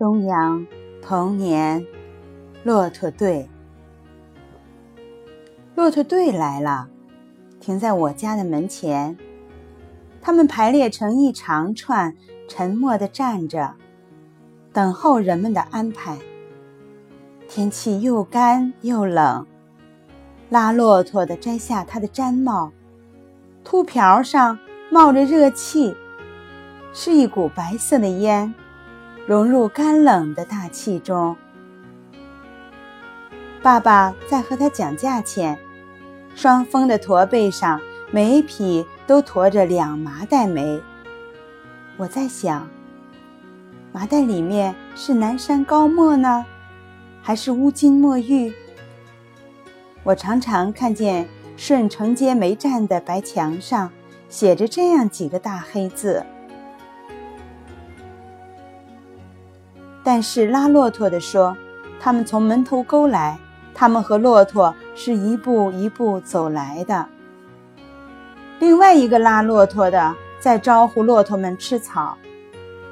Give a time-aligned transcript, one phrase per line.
[0.00, 0.66] 东阳
[1.02, 1.86] 童年
[2.64, 3.50] 骆驼队。
[5.74, 6.88] 骆驼队来了，
[7.60, 9.18] 停在我家的门前。
[10.22, 12.16] 他们排列成一长串，
[12.48, 13.74] 沉默地站着，
[14.72, 16.16] 等候人们的安排。
[17.46, 19.46] 天气又干又冷，
[20.48, 22.72] 拉骆驼的摘下他的毡帽，
[23.62, 24.58] 秃瓢上
[24.90, 25.94] 冒着热气，
[26.94, 28.54] 是一股白色的烟。
[29.30, 31.36] 融入干冷的大气中。
[33.62, 35.56] 爸爸在和他讲价钱，
[36.34, 37.80] 双峰的驼背上
[38.10, 40.82] 每匹都驮着两麻袋煤。
[41.96, 42.68] 我在想，
[43.92, 46.44] 麻袋里面是南山高墨呢，
[47.22, 48.52] 还是乌金墨玉？
[50.02, 53.92] 我常常看见顺城街煤站的白墙上
[54.28, 56.26] 写着这样几个大黑字。
[60.02, 61.56] 但是拉骆驼的说
[62.00, 63.38] ：“他们从门头沟来，
[63.74, 67.06] 他们和骆驼是一步一步走来的。”
[68.58, 72.16] 另外一个拉骆驼的在招呼骆驼们吃草，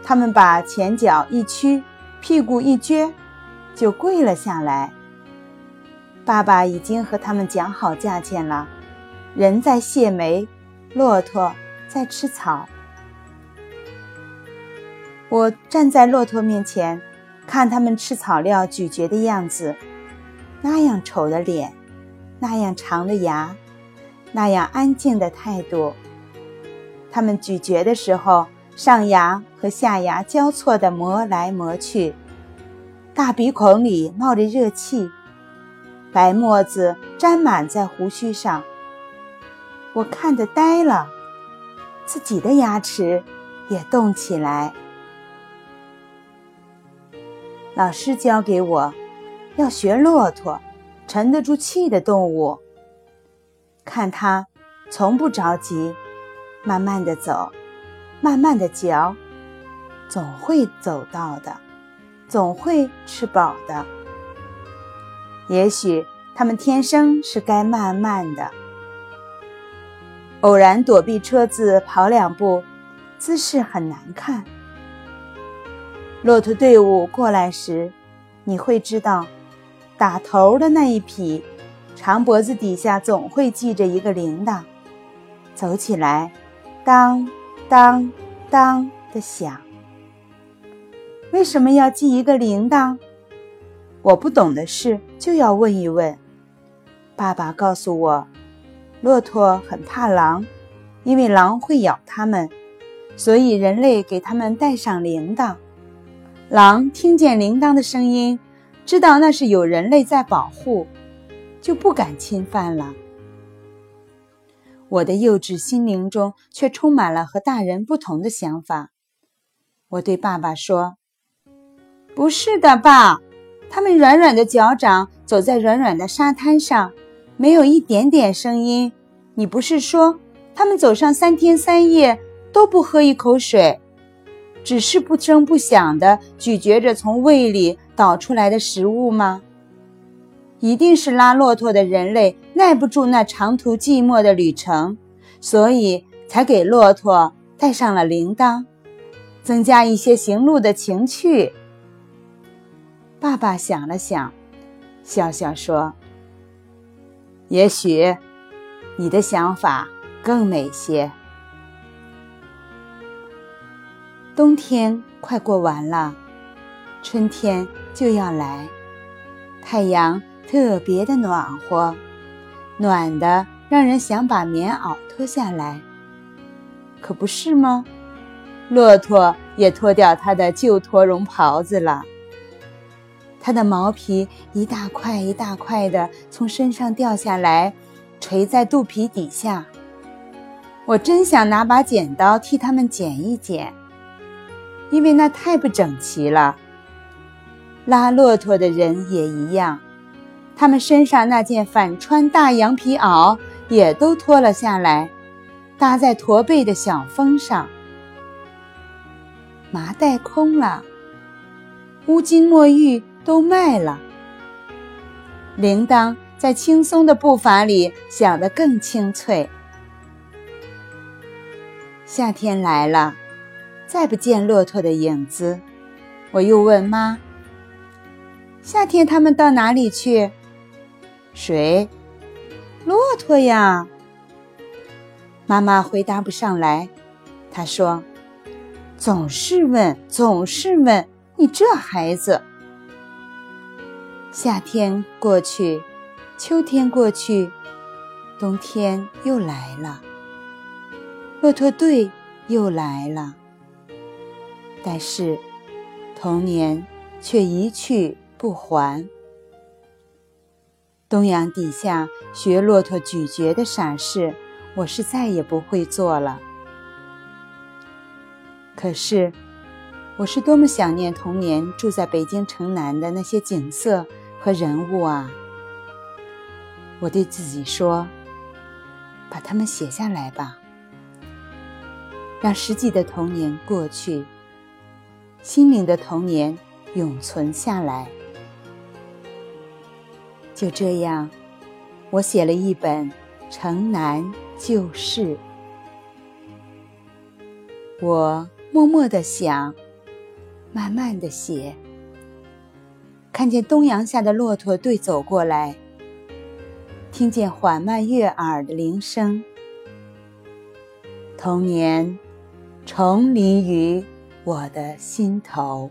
[0.02, 1.82] 他们把前脚一屈，
[2.20, 3.10] 屁股一撅，
[3.74, 4.92] 就跪了下来。
[6.24, 8.68] 爸爸已经和他们讲好价钱了，
[9.34, 10.46] 人在卸煤，
[10.94, 11.50] 骆驼
[11.88, 12.68] 在吃草。
[15.30, 17.00] 我站在骆驼面前，
[17.46, 19.76] 看它们吃草料咀嚼的样子，
[20.62, 21.72] 那样丑的脸，
[22.38, 23.54] 那样长的牙，
[24.32, 25.92] 那样安静的态度。
[27.10, 32.14] 他们咀嚼的时候，上牙和下牙交错地磨来磨去，
[33.12, 35.10] 大鼻孔里冒着热气，
[36.10, 38.62] 白沫子沾满在胡须上。
[39.92, 41.08] 我看得呆了，
[42.06, 43.22] 自己的牙齿
[43.69, 44.72] 也动起来。
[47.78, 48.93] 老师教给我，
[49.55, 50.61] 要学骆驼，
[51.06, 52.59] 沉得住气的动物。
[53.84, 54.49] 看它，
[54.91, 55.94] 从不着急，
[56.65, 57.53] 慢慢的走，
[58.21, 59.15] 慢慢的嚼，
[60.09, 61.56] 总会走到的，
[62.27, 63.87] 总会吃饱的。
[65.49, 68.50] 也许它们天生是该慢慢的。
[70.41, 72.65] 偶然躲避车子跑两步，
[73.19, 74.43] 姿势很难看。
[76.22, 77.92] 骆驼队伍过来时，
[78.42, 79.24] 你会知道，
[79.96, 81.44] 打头的那一匹，
[81.94, 84.62] 长脖子底下总会系着一个铃铛，
[85.54, 86.32] 走起来，
[86.84, 87.28] 当
[87.68, 88.12] 当
[88.50, 89.60] 当的响。
[91.30, 92.98] 为什么要系一个铃铛？
[94.02, 96.18] 我不懂的事就要问一问。
[97.14, 98.26] 爸爸告诉我，
[99.02, 100.44] 骆驼很怕狼，
[101.04, 102.48] 因为狼会咬它们，
[103.16, 105.54] 所以人类给它们带上铃铛。
[106.50, 108.38] 狼听见铃铛的声音，
[108.86, 110.86] 知道那是有人类在保护，
[111.60, 112.94] 就不敢侵犯了。
[114.88, 118.88] 我的幼稚心灵中却充满了和大人不同的想法。
[119.91, 120.97] 我对爸爸说
[122.16, 123.20] ：“不是的，爸，
[123.69, 126.91] 他们软软的脚掌走在软软的沙滩上，
[127.36, 128.91] 没有一点点声音。
[129.34, 130.19] 你不是说
[130.54, 132.19] 他们走上三天三夜
[132.54, 133.78] 都不喝一口水？”
[134.68, 139.40] 只是不声不响地咀嚼着从胃里倒出来的食物吗？
[140.60, 144.98] 一定是拉骆驼的人类耐不住那长途寂寞的旅程，
[145.40, 148.66] 所以才给骆驼带上了铃铛，
[149.42, 151.54] 增加一些行路的情趣。
[153.18, 154.30] 爸爸想了想，
[155.02, 155.94] 笑笑说
[157.48, 158.14] ：“也许
[158.98, 159.88] 你的想法
[160.22, 161.10] 更美些。”
[164.38, 166.15] 冬天快过完了，
[167.03, 168.69] 春天就要来。
[169.60, 171.92] 太阳特别的暖和，
[172.77, 175.80] 暖的让人想把棉袄脱下来，
[177.01, 177.84] 可不是吗？
[178.68, 182.03] 骆驼也脱掉它的旧驼绒袍子了，
[183.41, 187.74] 它的毛皮一大块一大块的从身上掉下来，
[188.21, 189.66] 垂在肚皮底下。
[190.86, 193.74] 我真想拿把剪刀替它们剪一剪。
[194.90, 196.56] 因为那太不整齐了。
[197.84, 199.78] 拉骆驼的人也一样，
[200.56, 203.38] 他们身上那件反穿大羊皮袄
[203.68, 205.10] 也都脱了下来，
[205.78, 207.68] 搭在驼背的小峰上。
[209.70, 210.82] 麻袋空了，
[212.06, 213.98] 乌金墨玉都卖了。
[215.56, 219.48] 铃铛在轻松的步伐里响得更清脆。
[222.06, 223.14] 夏天来了。
[223.88, 225.58] 再不见骆驼的影子，
[226.30, 227.18] 我又问妈
[228.62, 230.30] ：“夏天他们到哪里去
[231.32, 231.88] ？”“谁
[232.84, 233.88] ？”“骆驼呀。”
[235.46, 236.90] 妈妈回答不上来。
[237.50, 238.02] 她说
[238.98, 242.42] ：“总是问，总是问，你这孩子。”
[244.30, 245.82] 夏天过去，
[246.36, 247.50] 秋天过去，
[248.38, 250.02] 冬天又来了。
[251.40, 252.10] 骆驼队
[252.48, 253.34] 又来了，
[254.90, 255.38] 但是
[256.18, 256.87] 童年
[257.20, 259.06] 却一去不还。
[261.11, 264.35] 东阳底下学骆驼咀嚼的傻事，
[264.75, 266.40] 我是再也不会做了。
[268.75, 269.30] 可是，
[270.16, 274.06] 我是多么想念童年住在北京城南的那些景色
[274.40, 275.30] 和人物啊！
[276.99, 278.08] 我对自己说
[279.28, 280.56] ：“把它们写下来吧，
[282.40, 284.25] 让实际的童年过去，
[285.42, 286.56] 心灵的童年
[286.94, 288.08] 永存下来。”
[290.54, 291.30] 就这样，
[292.11, 293.11] 我写了一本
[293.50, 295.23] 《城南旧事》。
[298.00, 298.49] 我。
[298.70, 299.75] 默默的想，
[300.75, 301.75] 慢慢的写。
[303.32, 305.75] 看见东阳下的骆驼队走过来，
[307.11, 309.42] 听见缓慢悦耳的铃声，
[311.38, 312.18] 童年
[312.85, 314.04] 重临于
[314.49, 315.90] 我的心头。